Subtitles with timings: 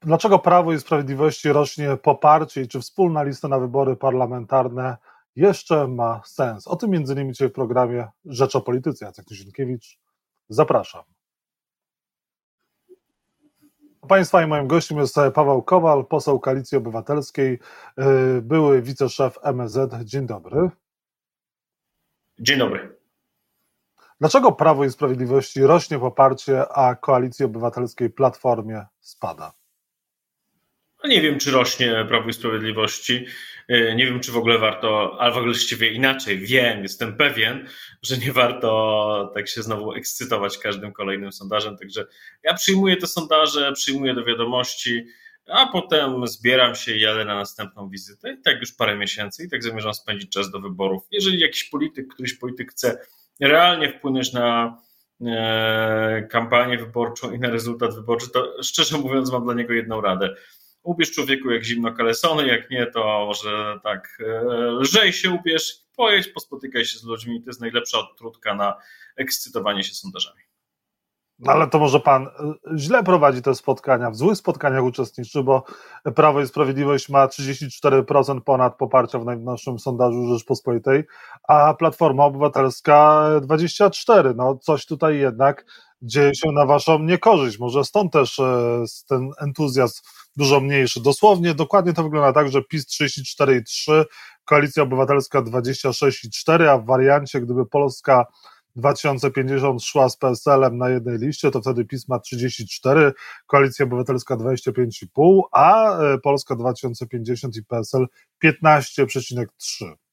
[0.00, 4.96] dlaczego Prawo i Sprawiedliwości rośnie poparcie i czy wspólna lista na wybory parlamentarne
[5.36, 6.68] jeszcze ma sens?
[6.68, 9.04] O tym między innymi dzisiaj w programie Rzecz o Polityce.
[9.04, 9.98] Jacek Tuzinkiewicz,
[10.48, 11.02] zapraszam.
[14.08, 17.58] Państwa i moim gościem jest Paweł Kowal, poseł Koalicji Obywatelskiej,
[18.38, 19.94] y, były wiceszef MSZ.
[20.04, 20.70] Dzień dobry.
[22.38, 22.96] Dzień dobry.
[24.20, 29.59] Dlaczego Prawo i Sprawiedliwości rośnie poparcie, a Koalicji Obywatelskiej Platformie spada?
[31.04, 33.26] No nie wiem, czy rośnie Prawo i Sprawiedliwości.
[33.70, 36.38] Y, nie wiem, czy w ogóle warto, ale właściwie inaczej.
[36.38, 37.68] Wiem, jestem pewien,
[38.02, 41.76] że nie warto tak się znowu ekscytować każdym kolejnym sondażem.
[41.76, 42.06] Także
[42.42, 45.06] ja przyjmuję te sondaże, przyjmuję do wiadomości,
[45.46, 48.32] a potem zbieram się i jadę na następną wizytę.
[48.32, 51.02] I tak już parę miesięcy, i tak zamierzam spędzić czas do wyborów.
[51.10, 52.98] Jeżeli jakiś polityk, któryś polityk chce
[53.40, 54.78] realnie wpłynąć na
[55.26, 60.34] e, kampanię wyborczą i na rezultat wyborczy, to szczerze mówiąc, mam dla niego jedną radę
[60.82, 66.28] ubierz człowieku jak zimno kalesony, jak nie, to może tak e, lżej się ubierz, pojedź,
[66.28, 68.76] pospotykaj się z ludźmi, to jest najlepsza odtrutka na
[69.16, 70.40] ekscytowanie się sondażami.
[71.38, 72.28] No ale to może pan e,
[72.76, 75.64] źle prowadzi te spotkania, w złych spotkaniach uczestniczy, bo
[76.14, 81.04] Prawo i Sprawiedliwość ma 34% ponad poparcia w najnowszym sondażu Rzeczpospolitej,
[81.48, 84.34] a Platforma Obywatelska 24%.
[84.36, 85.64] No coś tutaj jednak
[86.02, 87.58] dzieje się na waszą niekorzyść.
[87.58, 90.02] Może stąd też e, ten entuzjazm
[90.36, 91.00] dużo mniejszy.
[91.00, 94.04] Dosłownie, dokładnie to wygląda tak, że PiS 34,3,
[94.44, 98.26] Koalicja Obywatelska 26,4, a w wariancie, gdyby Polska
[98.76, 103.12] 2050 szła z PSL-em na jednej liście, to wtedy PiS ma 34,
[103.46, 108.06] Koalicja Obywatelska 25,5, a e, Polska 2050 i PSL
[108.44, 110.09] 15,3.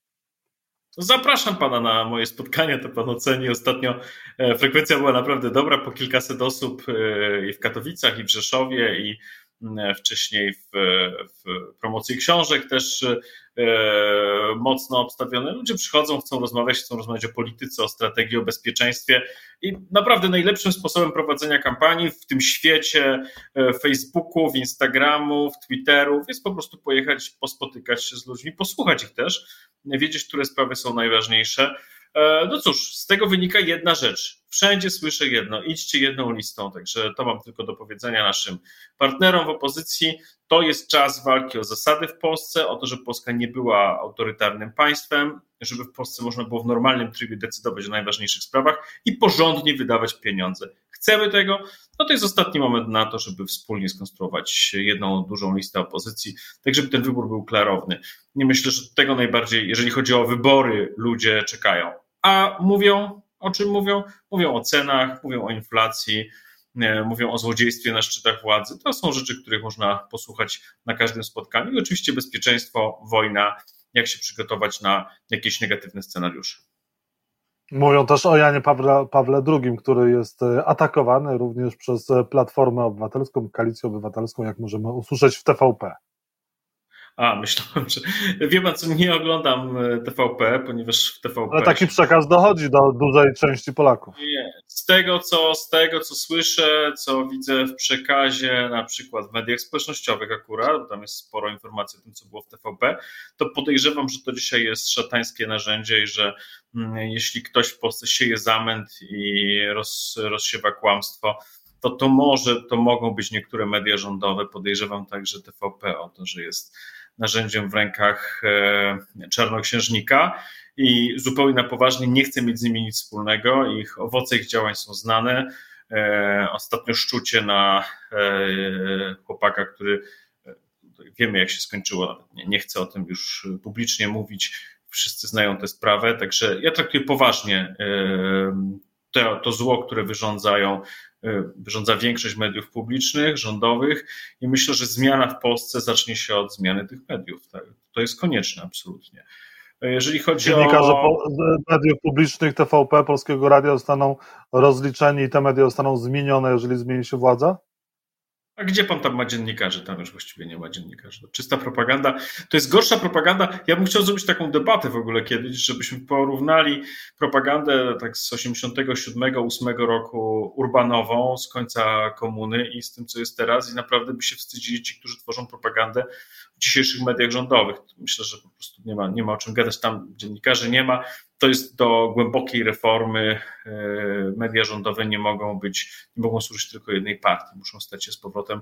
[0.97, 3.49] Zapraszam pana na moje spotkanie, to pan oceni.
[3.49, 3.99] Ostatnio
[4.37, 8.99] e, frekwencja była naprawdę dobra, po kilkaset osób e, i w Katowicach, i w Rzeszowie,
[8.99, 9.19] i
[9.97, 10.69] wcześniej w,
[11.43, 13.15] w promocji książek też e,
[14.55, 15.51] mocno obstawione.
[15.51, 19.21] Ludzie przychodzą, chcą rozmawiać, chcą rozmawiać o polityce, o strategii, o bezpieczeństwie
[19.61, 23.23] i naprawdę najlepszym sposobem prowadzenia kampanii w tym świecie
[23.55, 29.45] e, Facebooków, Instagramów, Twitterów jest po prostu pojechać, pospotykać się z ludźmi, posłuchać ich też,
[29.85, 31.75] wiedzieć, które sprawy są najważniejsze.
[32.49, 37.25] No cóż, z tego wynika jedna rzecz wszędzie słyszę jedno, idźcie jedną listą, także to
[37.25, 38.57] mam tylko do powiedzenia naszym
[38.97, 40.19] partnerom w opozycji.
[40.47, 44.73] To jest czas walki o zasady w Polsce, o to, żeby Polska nie była autorytarnym
[44.73, 49.73] państwem, żeby w Polsce można było w normalnym trybie decydować o najważniejszych sprawach i porządnie
[49.73, 50.69] wydawać pieniądze.
[50.97, 51.59] Chcemy tego,
[51.99, 56.75] no to jest ostatni moment na to, żeby wspólnie skonstruować jedną dużą listę opozycji, tak
[56.75, 57.99] żeby ten wybór był klarowny.
[58.35, 61.91] Nie myślę, że tego najbardziej, jeżeli chodzi o wybory, ludzie czekają.
[62.21, 64.03] A mówią, o czym mówią?
[64.31, 66.29] Mówią o cenach, mówią o inflacji,
[66.81, 68.79] e, mówią o złodziejstwie na szczytach władzy.
[68.83, 71.71] To są rzeczy, których można posłuchać na każdym spotkaniu.
[71.71, 73.55] I oczywiście bezpieczeństwo, wojna,
[73.93, 76.66] jak się przygotować na jakieś negatywne scenariusze.
[77.71, 83.49] Mówią też o Janie Pawle, Pawle II, który jest e, atakowany również przez Platformę Obywatelską,
[83.49, 85.91] Koalicję Obywatelską, jak możemy usłyszeć w TVP.
[87.17, 88.01] A, myślałem, że.
[88.47, 91.49] Wie pan, co nie oglądam e, TVP, ponieważ w TVP.
[91.51, 94.15] Ale taki przekaz dochodzi do dużej części Polaków.
[94.19, 94.56] Nie.
[94.77, 99.59] Z tego, co, z tego, co słyszę, co widzę w przekazie, na przykład w mediach
[99.59, 102.97] społecznościowych, akurat, bo tam jest sporo informacji o tym, co było w TVP,
[103.37, 106.33] to podejrzewam, że to dzisiaj jest szatańskie narzędzie i że
[106.75, 111.39] mm, jeśli ktoś w Polsce sieje zamęt i roz, rozsiewa kłamstwo,
[111.81, 114.45] to to może, to mogą być niektóre media rządowe.
[114.45, 116.77] Podejrzewam także TVP o to, że jest
[117.17, 120.43] narzędziem w rękach e, czarnoksiężnika
[120.77, 123.71] i zupełnie na poważnie nie chcę mieć z nimi nic wspólnego.
[123.71, 125.47] Ich owoce ich działań są znane.
[125.91, 130.01] E, ostatnio szczucie na e, chłopaka, który
[131.19, 136.17] wiemy jak się skończyło, nie chcę o tym już publicznie mówić, wszyscy znają tę sprawę,
[136.17, 137.75] także ja traktuję poważnie
[139.11, 140.81] to, to zło, które wyrządzają
[141.55, 144.05] wyrządza większość mediów publicznych, rządowych
[144.41, 147.47] i myślę, że zmiana w Polsce zacznie się od zmiany tych mediów.
[147.47, 147.63] Tak?
[147.91, 149.23] To jest konieczne absolutnie.
[149.81, 151.17] Jeżeli chodzi Dziennikarze o.
[151.69, 154.15] mediów publicznych TVP, Polskiego Radia zostaną
[154.51, 157.57] rozliczeni i te media zostaną zmienione, jeżeli zmieni się władza?
[158.57, 159.81] A gdzie pan tam ma dziennikarzy?
[159.81, 161.21] Tam już właściwie nie ma dziennikarzy.
[161.21, 162.17] To czysta propaganda.
[162.49, 163.59] To jest gorsza propaganda.
[163.67, 166.83] Ja bym chciał zrobić taką debatę w ogóle kiedyś, żebyśmy porównali
[167.17, 173.37] propagandę tak z 87, 8 roku urbanową, z końca komuny i z tym, co jest
[173.37, 173.71] teraz.
[173.71, 176.03] I naprawdę by się wstydzili ci, którzy tworzą propagandę
[176.55, 177.77] w dzisiejszych mediach rządowych.
[177.97, 179.79] Myślę, że po prostu nie ma, nie ma o czym gadać.
[179.79, 181.03] Tam dziennikarzy nie ma.
[181.37, 183.41] To jest do głębokiej reformy.
[183.65, 183.71] E,
[184.37, 188.17] media rządowe nie mogą być, nie mogą służyć tylko jednej partii, muszą stać się z
[188.17, 188.61] powrotem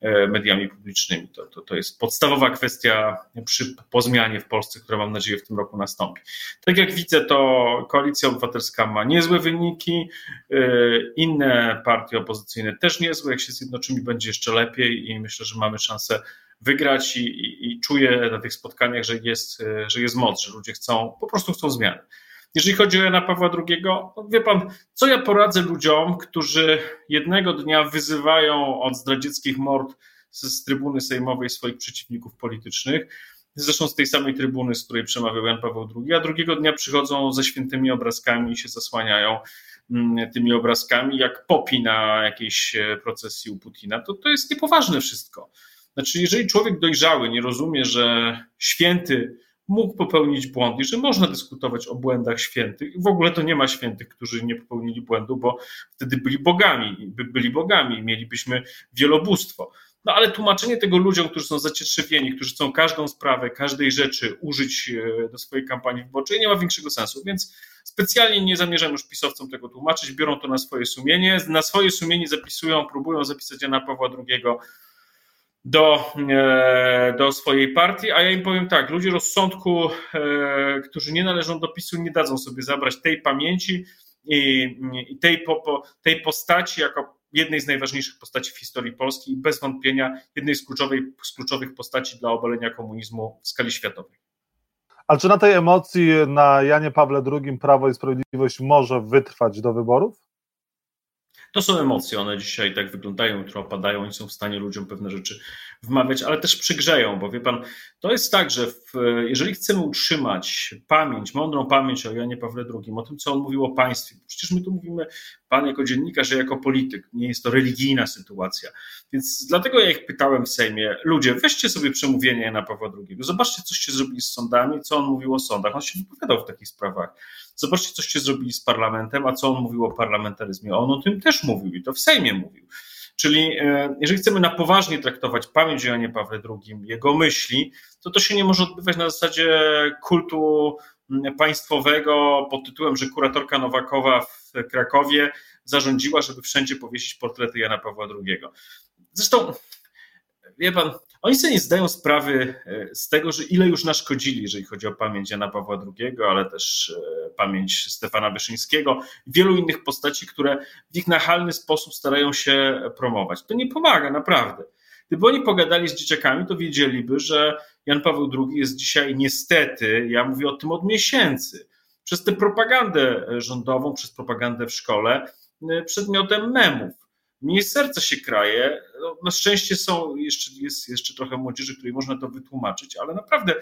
[0.00, 1.28] e, mediami publicznymi.
[1.28, 5.46] To, to, to jest podstawowa kwestia przy, po zmianie w Polsce, która mam nadzieję w
[5.46, 6.20] tym roku nastąpi.
[6.64, 10.08] Tak jak widzę, to Koalicja Obywatelska ma niezłe wyniki,
[10.50, 10.56] e,
[11.16, 13.32] inne partie opozycyjne też niezłe.
[13.32, 16.20] Jak się zjednoczymy, będzie jeszcze lepiej i myślę, że mamy szansę
[16.60, 20.72] wygrać i, i, i czuję na tych spotkaniach, że jest, że jest moc, że ludzie
[20.72, 21.98] chcą, po prostu chcą zmiany.
[22.54, 26.78] Jeżeli chodzi o Jana Pawła II, no wie pan, co ja poradzę ludziom, którzy
[27.08, 29.96] jednego dnia wyzywają od zdradzieckich mord
[30.30, 33.06] z, z trybuny sejmowej swoich przeciwników politycznych,
[33.54, 37.32] zresztą z tej samej trybuny, z której przemawiał Jan Paweł II, a drugiego dnia przychodzą
[37.32, 39.38] ze świętymi obrazkami i się zasłaniają
[39.90, 44.00] mm, tymi obrazkami, jak popi na jakiejś e, procesji u Putina.
[44.00, 45.50] To, to jest niepoważne wszystko.
[45.94, 49.36] Znaczy, jeżeli człowiek dojrzały nie rozumie, że święty
[49.68, 53.02] mógł popełnić błąd i że można dyskutować o błędach świętych.
[53.02, 55.58] W ogóle to nie ma świętych, którzy nie popełnili błędu, bo
[55.90, 58.62] wtedy byli bogami, byli bogami i mielibyśmy
[58.92, 59.72] wielobóstwo.
[60.04, 64.90] No ale tłumaczenie tego ludziom, którzy są zacietrzewieni, którzy chcą każdą sprawę, każdej rzeczy użyć
[65.24, 69.50] e, do swojej kampanii wyborczej, nie ma większego sensu, więc specjalnie nie zamierzam już pisowcom
[69.50, 74.10] tego tłumaczyć, biorą to na swoje sumienie, na swoje sumienie zapisują, próbują zapisać Jana Pawła
[74.28, 74.42] II
[75.64, 81.24] do, e, do swojej partii, a ja im powiem tak, ludzie rozsądku, e, którzy nie
[81.24, 83.84] należą do PiSu, nie dadzą sobie zabrać tej pamięci
[84.24, 84.62] i,
[85.08, 89.60] i tej, po, tej postaci jako jednej z najważniejszych postaci w historii Polski i bez
[89.60, 94.18] wątpienia jednej z, kluczowej, z kluczowych postaci dla obalenia komunizmu w skali światowej.
[95.06, 99.72] Ale czy na tej emocji na Janie Pawle II Prawo i Sprawiedliwość może wytrwać do
[99.72, 100.24] wyborów?
[101.54, 105.10] To są emocje, one dzisiaj tak wyglądają, jutro opadają i są w stanie ludziom pewne
[105.10, 105.40] rzeczy
[105.82, 107.64] wmawiać, ale też przygrzeją, bo wie pan,
[108.00, 108.92] to jest tak, że w,
[109.26, 113.64] jeżeli chcemy utrzymać pamięć, mądrą pamięć o Janie Pawle II, o tym, co on mówił
[113.64, 115.06] o państwie, przecież my tu mówimy,
[115.48, 118.70] pan jako dziennikarz, że jako polityk, nie jest to religijna sytuacja.
[119.12, 123.62] Więc dlatego ja ich pytałem w Sejmie, ludzie, weźcie sobie przemówienie Jana Pawła II, zobaczcie,
[123.62, 125.74] coście zrobili z sądami, co on mówił o sądach.
[125.74, 127.14] On się wypowiadał w takich sprawach.
[127.54, 130.76] Zobaczcie, coście zrobili z parlamentem, a co on mówił o parlamentaryzmie.
[130.76, 132.66] On o tym też mówił i to w Sejmie mówił.
[133.16, 138.10] Czyli e, jeżeli chcemy na poważnie traktować pamięć o Janie Pawle II, jego myśli, to
[138.10, 139.60] to się nie może odbywać na zasadzie
[140.02, 140.76] kultu
[141.38, 145.32] państwowego pod tytułem, że kuratorka Nowakowa w Krakowie
[145.64, 148.38] zarządziła, żeby wszędzie powiesić portrety Jana Pawła II.
[149.12, 149.52] Zresztą,
[150.58, 150.90] wie pan,
[151.24, 154.92] oni sobie nie zdają sprawy e, z tego, że ile już naszkodzili, jeżeli chodzi o
[154.92, 156.94] pamięć Jana Pawła II, ale też
[157.26, 160.58] e, pamięć Stefana Wyszyńskiego, wielu innych postaci, które
[160.94, 163.42] w ich nachalny sposób starają się promować.
[163.46, 164.64] To nie pomaga, naprawdę.
[165.08, 167.56] Gdyby oni pogadali z dzieciakami, to wiedzieliby, że
[167.86, 171.68] Jan Paweł II jest dzisiaj niestety, ja mówię o tym od miesięcy,
[172.04, 175.26] przez tę propagandę rządową, przez propagandę w szkole,
[175.70, 177.03] e, przedmiotem memów
[177.42, 178.82] mnie serce się kraje.
[179.00, 183.54] No, na szczęście są, jeszcze, jest jeszcze trochę młodzieży, której można to wytłumaczyć, ale naprawdę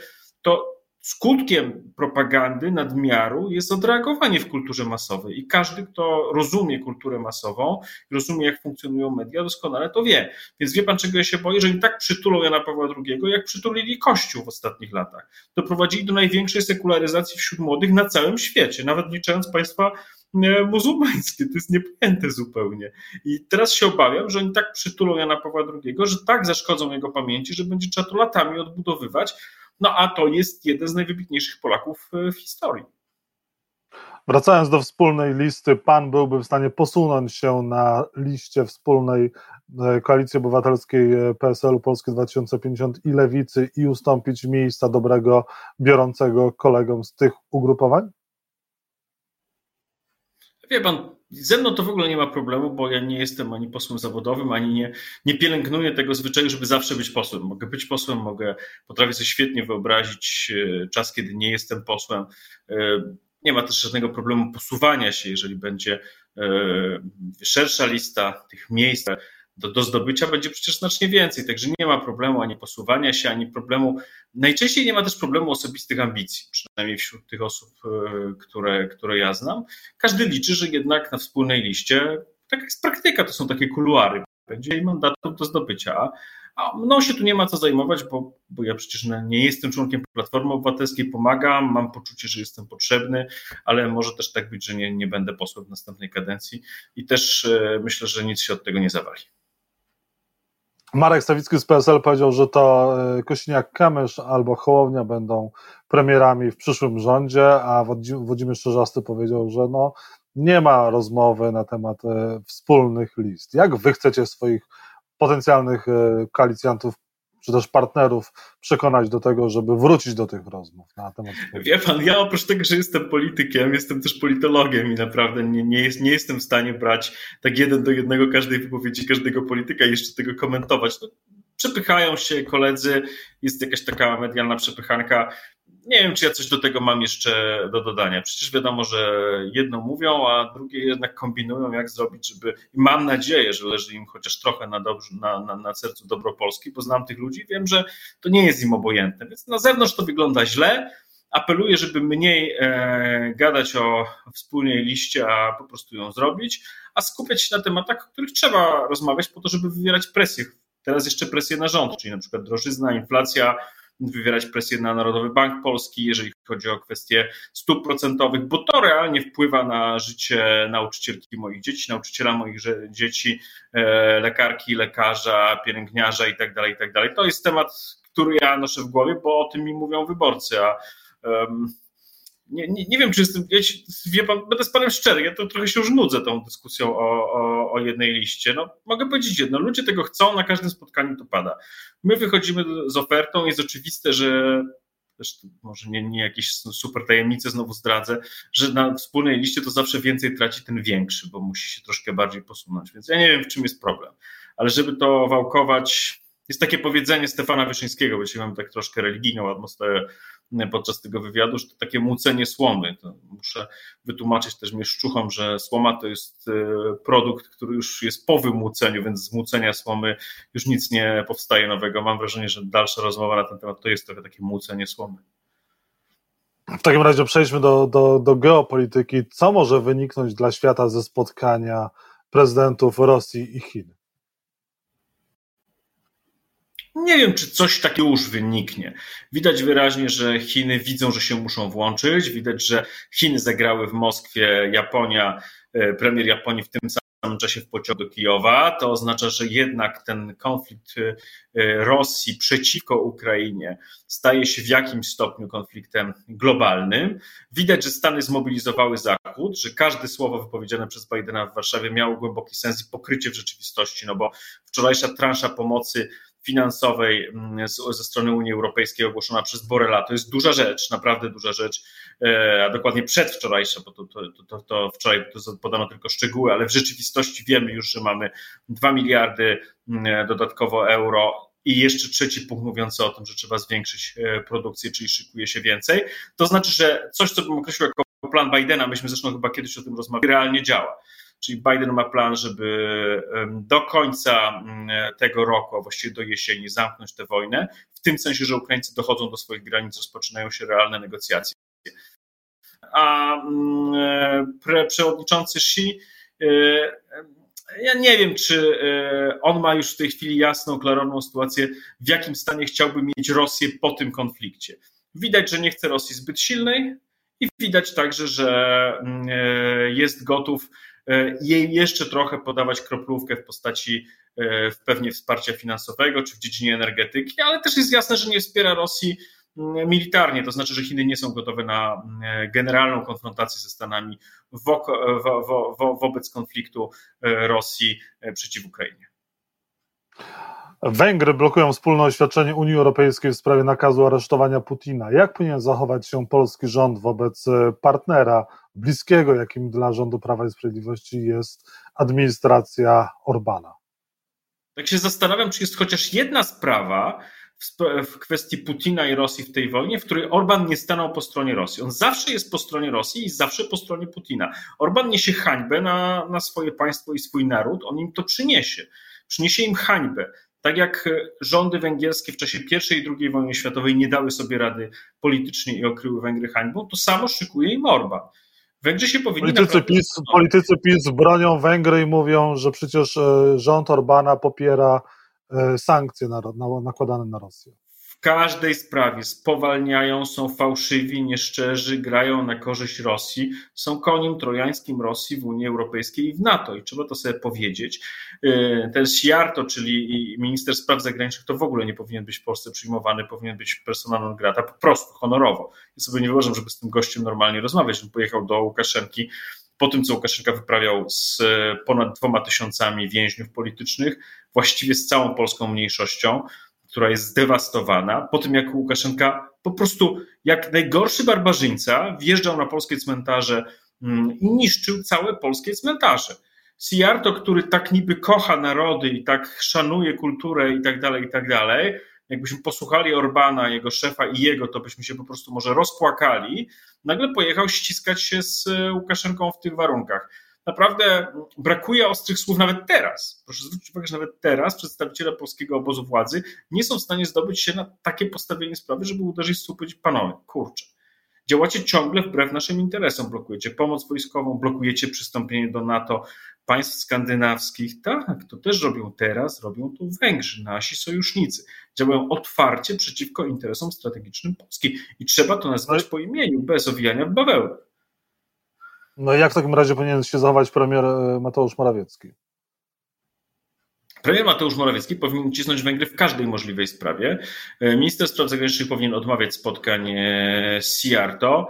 [0.42, 7.80] to skutkiem propagandy nadmiaru jest odreagowanie w kulturze masowej i każdy, kto rozumie kulturę masową,
[8.10, 10.34] rozumie jak funkcjonują media, doskonale to wie.
[10.60, 13.44] Więc wie pan, czego ja się boję, że oni tak przytulą Jana Pawła II, jak
[13.44, 15.30] przytulili Kościół w ostatnich latach.
[15.56, 19.92] Doprowadzili do największej sekularyzacji wśród młodych na całym świecie, nawet licząc państwa
[20.70, 21.44] muzułmańskie.
[21.44, 22.92] To jest niepojęte zupełnie.
[23.24, 27.10] I teraz się obawiam, że oni tak przytulą Jana Pawła II, że tak zaszkodzą jego
[27.10, 29.34] pamięci, że będzie trzeba to latami odbudowywać.
[29.80, 32.84] No a to jest jeden z najwybitniejszych Polaków w historii.
[34.28, 39.32] Wracając do wspólnej listy, pan byłby w stanie posunąć się na liście wspólnej
[39.80, 45.46] e, Koalicji Obywatelskiej e, PSL-u Polskie 2050 i Lewicy i ustąpić miejsca dobrego,
[45.80, 48.10] biorącego kolegom z tych ugrupowań?
[50.70, 53.68] Wie pan, ze mną to w ogóle nie ma problemu, bo ja nie jestem ani
[53.68, 54.92] posłem zawodowym, ani nie,
[55.24, 57.42] nie pielęgnuję tego zwyczaju, żeby zawsze być posłem.
[57.42, 58.54] Mogę być posłem, mogę,
[58.86, 62.24] potrafię sobie świetnie wyobrazić e, czas, kiedy nie jestem posłem.
[62.68, 63.02] E,
[63.42, 66.00] nie ma też żadnego problemu posuwania się, jeżeli będzie
[66.36, 66.42] e,
[67.42, 69.06] szersza lista tych miejsc
[69.62, 71.46] do, do zdobycia będzie przecież znacznie więcej.
[71.46, 73.98] Także nie ma problemu ani posuwania się, ani problemu.
[74.34, 79.34] Najczęściej nie ma też problemu osobistych ambicji, przynajmniej wśród tych osób, e, które, które ja
[79.34, 79.64] znam.
[79.96, 82.00] Każdy liczy, że jednak na wspólnej liście,
[82.48, 86.10] tak jak jest praktyka, to są takie kuluary, będzie i mandatów do zdobycia.
[86.56, 90.04] A mną się tu nie ma co zajmować, bo, bo ja przecież nie jestem członkiem
[90.12, 93.26] Platformy Obywatelskiej, pomagam, mam poczucie, że jestem potrzebny,
[93.64, 96.62] ale może też tak być, że nie, nie będę posłem w następnej kadencji
[96.96, 99.22] i też e, myślę, że nic się od tego nie zawali.
[100.94, 105.50] Marek Stawicki z PSL powiedział, że to e, Kośniak-Kamysz albo Hołownia będą
[105.88, 107.84] premierami w przyszłym rządzie, a
[108.14, 109.92] Włodzimierz Czerzasty powiedział, że no,
[110.36, 113.54] nie ma rozmowy na temat e, wspólnych list.
[113.54, 114.66] Jak wy chcecie swoich
[115.18, 116.94] potencjalnych e, koalicjantów
[117.44, 121.34] czy też partnerów przekonać do tego, żeby wrócić do tych rozmów na temat.
[121.54, 125.82] Wie pan, ja oprócz tego, że jestem politykiem, jestem też politologiem i naprawdę nie, nie,
[125.82, 129.90] jest, nie jestem w stanie brać tak jeden do jednego każdej wypowiedzi każdego polityka i
[129.90, 131.00] jeszcze tego komentować.
[131.02, 131.08] No,
[131.56, 133.02] przepychają się koledzy,
[133.42, 135.32] jest jakaś taka medialna przepychanka
[135.86, 138.22] nie wiem, czy ja coś do tego mam jeszcze do dodania.
[138.22, 139.22] Przecież wiadomo, że
[139.52, 142.54] jedno mówią, a drugie jednak kombinują, jak zrobić, żeby.
[142.74, 146.32] I mam nadzieję, że leży im chociaż trochę na, dobrze, na, na, na sercu dobro
[146.32, 147.84] Polski, bo znam tych ludzi, wiem, że
[148.20, 149.26] to nie jest im obojętne.
[149.26, 150.90] Więc na zewnątrz to wygląda źle.
[151.30, 157.42] Apeluję, żeby mniej e, gadać o wspólnej liście, a po prostu ją zrobić, a skupiać
[157.42, 160.44] się na tematach, o których trzeba rozmawiać, po to, żeby wywierać presję.
[160.82, 163.56] Teraz jeszcze presję na rząd, czyli na przykład drożyzna, inflacja
[164.10, 169.22] wywierać presję na Narodowy Bank Polski, jeżeli chodzi o kwestie stóp procentowych, bo to realnie
[169.22, 172.58] wpływa na życie nauczycielki moich dzieci, nauczyciela moich
[172.90, 173.40] dzieci,
[173.72, 176.92] e, lekarki, lekarza, pielęgniarza itd., tak itd.
[176.92, 177.72] Tak to jest temat,
[178.12, 180.76] który ja noszę w głowie, bo o tym mi mówią wyborcy, a
[181.22, 181.81] um,
[182.52, 183.46] nie, nie, nie, wiem, czy jestem,
[184.06, 187.32] wie pan, będę z panem szczery, ja to trochę się już nudzę tą dyskusją o,
[187.32, 188.54] o, o, jednej liście.
[188.54, 191.56] No, mogę powiedzieć jedno, ludzie tego chcą, na każdym spotkaniu to pada.
[192.04, 194.62] My wychodzimy z ofertą, jest oczywiste, że
[195.62, 198.18] może nie, nie jakieś super tajemnice znowu zdradzę,
[198.52, 202.42] że na wspólnej liście to zawsze więcej traci ten większy, bo musi się troszkę bardziej
[202.42, 204.12] posunąć, więc ja nie wiem, w czym jest problem.
[204.56, 209.50] Ale żeby to wałkować, jest takie powiedzenie Stefana Wyszyńskiego, bo dzisiaj mamy tak troszkę religijną
[209.50, 210.08] atmosferę
[210.70, 212.96] podczas tego wywiadu, że to takie mucenie słomy.
[213.00, 213.66] To muszę
[214.04, 216.52] wytłumaczyć też mieszczuchom, że słoma to jest e,
[217.04, 220.16] produkt, który już jest po wymuceniu, więc z mucenia słomy
[220.54, 222.02] już nic nie powstaje nowego.
[222.02, 225.16] Mam wrażenie, że dalsza rozmowa na ten temat to jest trochę takie mucenie słomy.
[226.68, 229.26] W takim razie przejdźmy do, do, do geopolityki.
[229.30, 231.90] Co może wyniknąć dla świata ze spotkania
[232.30, 233.94] prezydentów Rosji i Chin?
[236.94, 238.94] Nie wiem, czy coś takiego już wyniknie.
[239.32, 242.30] Widać wyraźnie, że Chiny widzą, że się muszą włączyć.
[242.30, 246.90] Widać, że Chiny zagrały w Moskwie, Japonia, e, premier Japonii w tym
[247.22, 248.76] samym czasie w pociągu do Kijowa.
[248.80, 251.14] To oznacza, że jednak ten konflikt e,
[251.84, 257.18] Rosji przeciwko Ukrainie staje się w jakimś stopniu konfliktem globalnym.
[257.52, 262.54] Widać, że Stany zmobilizowały Zachód, że każde słowo wypowiedziane przez Bidena w Warszawie miało głęboki
[262.54, 264.30] sens i pokrycie w rzeczywistości, no bo
[264.64, 266.08] wczorajsza transza pomocy
[266.42, 270.02] finansowej mm, ze strony Unii Europejskiej ogłoszona przez Borela.
[270.02, 271.84] To jest duża rzecz, naprawdę duża rzecz,
[272.24, 276.66] e, a dokładnie przedwczorajsza, bo to, to, to, to wczoraj to podano tylko szczegóły, ale
[276.66, 278.30] w rzeczywistości wiemy już, że mamy
[278.68, 284.14] 2 miliardy mm, dodatkowo euro i jeszcze trzeci punkt mówiący o tym, że trzeba zwiększyć
[284.16, 286.04] e, produkcję, czyli szykuje się więcej.
[286.36, 289.82] To znaczy, że coś, co bym określił jako plan Bidena, myśmy zresztą chyba kiedyś o
[289.82, 290.96] tym rozmawiali, realnie działa.
[291.44, 294.62] Czyli Biden ma plan, żeby do końca
[295.18, 299.30] tego roku, a właściwie do jesieni, zamknąć tę wojnę, w tym sensie, że Ukraińcy dochodzą
[299.30, 301.54] do swoich granic, rozpoczynają się realne negocjacje.
[302.92, 303.36] A
[304.64, 306.00] pre, przewodniczący Xi,
[306.42, 306.46] e,
[307.82, 311.68] ja nie wiem, czy e, on ma już w tej chwili jasną, klarowną sytuację,
[312.00, 314.76] w jakim stanie chciałby mieć Rosję po tym konflikcie.
[315.14, 316.96] Widać, że nie chce Rosji zbyt silnej
[317.40, 318.92] i widać także, że
[319.28, 320.68] e, jest gotów
[321.06, 324.06] E, jej jeszcze trochę podawać kroplówkę w postaci
[324.36, 328.74] e, pewnie wsparcia finansowego czy w dziedzinie energetyki, ale też jest jasne, że nie wspiera
[328.74, 329.16] Rosji
[329.56, 334.18] mm, militarnie, to znaczy, że Chiny nie są gotowe na mm, generalną konfrontację ze Stanami
[334.52, 334.86] wo
[335.24, 336.90] wo wo wobec konfliktu
[337.22, 338.00] e, Rosji
[338.34, 339.06] przeciw Ukrainie.
[340.82, 345.12] Węgry blokują wspólne oświadczenie Unii Europejskiej w sprawie nakazu aresztowania Putina.
[345.12, 347.44] Jak powinien zachować się polski rząd wobec
[347.80, 353.72] partnera bliskiego, jakim dla rządu Prawa i Sprawiedliwości jest administracja Orbana.
[354.74, 357.20] Tak się zastanawiam, czy jest chociaż jedna sprawa
[358.04, 361.54] w kwestii Putina i Rosji w tej wojnie, w której Orban nie stanął po stronie
[361.54, 361.82] Rosji.
[361.82, 364.52] On zawsze jest po stronie Rosji i zawsze po stronie Putina.
[364.78, 368.86] Orban niesie hańbę na, na swoje państwo i swój naród, on im to przyniesie.
[369.28, 370.32] Przyniesie im hańbę.
[370.62, 371.08] Tak jak
[371.40, 374.90] rządy węgierskie w czasie I i II wojny światowej nie dały sobie rady
[375.20, 378.20] politycznie i okryły Węgry hańbą, to samo szykuje im Orban.
[378.82, 379.40] Węgrzy się powinni.
[379.40, 379.94] Politycy, naprawdę...
[379.94, 385.00] PiS, politycy PiS bronią Węgry i mówią, że przecież e, rząd Orbana popiera
[385.50, 386.28] e, sankcje
[386.82, 387.72] nakładane na Rosję.
[388.22, 395.46] Każdej sprawie spowalniają, są fałszywi, nieszczerzy, grają na korzyść Rosji, są koniem trojańskim Rosji w
[395.46, 398.00] Unii Europejskiej i w NATO i trzeba to sobie powiedzieć.
[398.44, 402.70] Y, ten Siarto, czyli minister spraw zagranicznych, to w ogóle nie powinien być w Polsce
[402.70, 405.70] przyjmowany, powinien być persona non grata, po prostu, honorowo.
[405.96, 408.02] Ja sobie nie wyobrażam, żeby z tym gościem normalnie rozmawiać.
[408.02, 409.30] On pojechał do Łukaszenki
[409.78, 411.42] po tym, co Łukaszenka wyprawiał z
[411.86, 414.18] ponad dwoma tysiącami więźniów politycznych,
[414.54, 416.42] właściwie z całą polską mniejszością,
[416.92, 422.96] która jest zdewastowana, po tym jak Łukaszenka po prostu jak najgorszy barbarzyńca wjeżdżał na polskie
[422.96, 423.64] cmentarze
[424.02, 426.34] mm, i niszczył całe polskie cmentarze.
[426.78, 431.48] Siarto, który tak niby kocha narody i tak szanuje kulturę i tak dalej, i tak
[431.48, 431.94] dalej,
[432.28, 436.68] jakbyśmy posłuchali Orbana, jego szefa i jego, to byśmy się po prostu może rozpłakali,
[437.04, 440.28] nagle pojechał ściskać się z Łukaszenką w tych warunkach
[440.66, 441.26] naprawdę
[441.58, 443.42] brakuje ostrych słów nawet teraz.
[443.44, 447.60] Proszę zwrócić uwagę, że nawet teraz przedstawiciele polskiego obozu władzy nie są w stanie zdobyć
[447.60, 450.84] się na takie postawienie sprawy, żeby uderzyć w stół powiedzieć, panowie, kurczę,
[451.46, 456.24] działacie ciągle wbrew naszym interesom, blokujecie pomoc wojskową, blokujecie przystąpienie do NATO
[456.66, 458.02] państw skandynawskich.
[458.02, 461.64] Tak, to też robią teraz, robią to Węgrzy, nasi sojusznicy.
[461.98, 467.32] Działają otwarcie przeciwko interesom strategicznym Polski i trzeba to nazwać po imieniu, bez owijania w
[467.34, 467.91] bawełnę.
[469.16, 472.28] No i jak w takim razie powinien się zachować premier e, Mateusz Morawiecki?
[474.22, 477.38] Premier Mateusz Morawiecki powinien cisnąć Węgry w każdej możliwej sprawie.
[477.80, 481.68] E, minister spraw zagranicznych powinien odmawiać spotkań e, z Siarto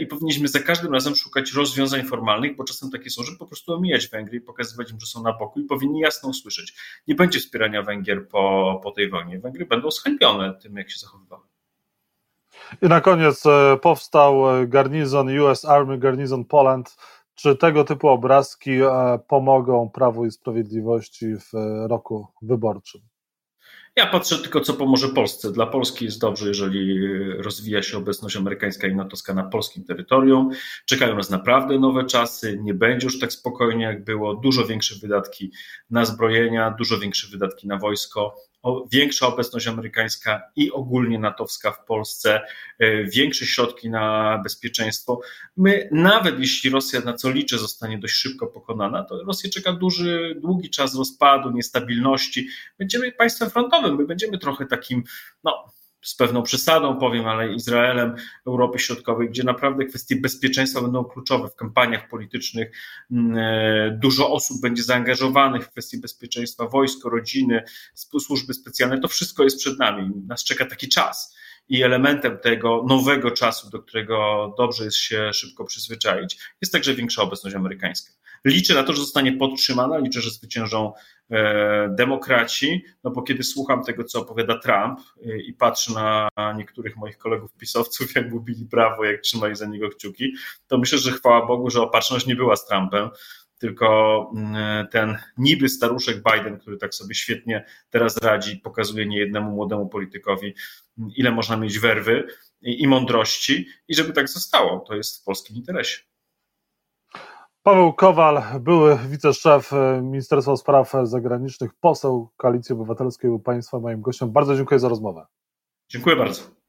[0.00, 3.72] i powinniśmy za każdym razem szukać rozwiązań formalnych, bo czasem takie są, żeby po prostu
[3.72, 6.74] omijać Węgry i pokazywać im, że są na boku i powinni jasno usłyszeć.
[7.08, 9.38] Nie będzie wspierania Węgier po, po tej wojnie.
[9.38, 11.51] Węgry będą zhańbione tym, jak się zachowywały.
[12.82, 16.96] I na koniec e, powstał e, garnizon US Army, garnizon Poland.
[17.34, 21.52] Czy tego typu obrazki e, pomogą Prawu i Sprawiedliwości w
[21.88, 23.00] roku wyborczym?
[23.96, 25.52] Ja patrzę tylko, co pomoże Polsce.
[25.52, 27.00] Dla Polski jest dobrze, jeżeli
[27.38, 30.50] rozwija się obecność amerykańska i natowska na polskim terytorium.
[30.86, 34.34] Czekają nas naprawdę nowe czasy, nie będzie już tak spokojnie, jak było.
[34.34, 35.52] Dużo większe wydatki
[35.90, 38.36] na zbrojenia, dużo większe wydatki na wojsko
[38.92, 42.40] większa obecność amerykańska i ogólnie natowska w Polsce,
[42.78, 45.20] e, większe środki na bezpieczeństwo.
[45.56, 50.38] My, nawet jeśli Rosja, na co liczę, zostanie dość szybko pokonana, to Rosję czeka duży,
[50.40, 52.48] długi czas rozpadu, niestabilności.
[52.78, 55.04] Będziemy państwem frontowym, my będziemy trochę takim,
[55.44, 58.14] no, z pewną przesadą powiem, ale Izraelem
[58.46, 62.76] Europy Środkowej, gdzie naprawdę kwestie bezpieczeństwa będą kluczowe w kampaniach politycznych.
[63.10, 67.64] Mm, e, dużo osób będzie zaangażowanych w kwestie bezpieczeństwa, wojsko, rodziny,
[68.20, 69.00] służby specjalne.
[69.00, 70.10] To wszystko jest przed nami.
[70.26, 71.36] Nas czeka taki czas.
[71.68, 77.22] I elementem tego nowego czasu, do którego dobrze jest się szybko przyzwyczaić, jest także większa
[77.22, 78.21] obecność amerykańska.
[78.44, 80.92] Liczę na to, że zostanie podtrzymana, liczę, że zwyciężą
[81.30, 86.96] e, demokraci, no bo kiedy słucham tego, co opowiada Trump e, i patrzę na niektórych
[86.96, 90.34] moich kolegów pisowców, jak mówili prawo, jak trzymali za niego kciuki,
[90.66, 93.10] to myślę, że chwała Bogu, że opatrzność nie była z Trumpem,
[93.58, 99.88] tylko mm, ten niby staruszek Biden, który tak sobie świetnie teraz radzi, pokazuje niejednemu młodemu
[99.88, 100.54] politykowi,
[101.16, 102.26] ile można mieć werwy
[102.62, 104.80] i mądrości i żeby tak zostało.
[104.80, 106.11] To jest w polskim interesie.
[107.62, 114.32] Paweł Kowal, były wiceszef e, Ministerstwa Spraw Zagranicznych, poseł Koalicji Obywatelskiej był Państwa moim gościem.
[114.32, 115.26] Bardzo dziękuję za rozmowę.
[115.88, 116.61] Dziękuję bardzo.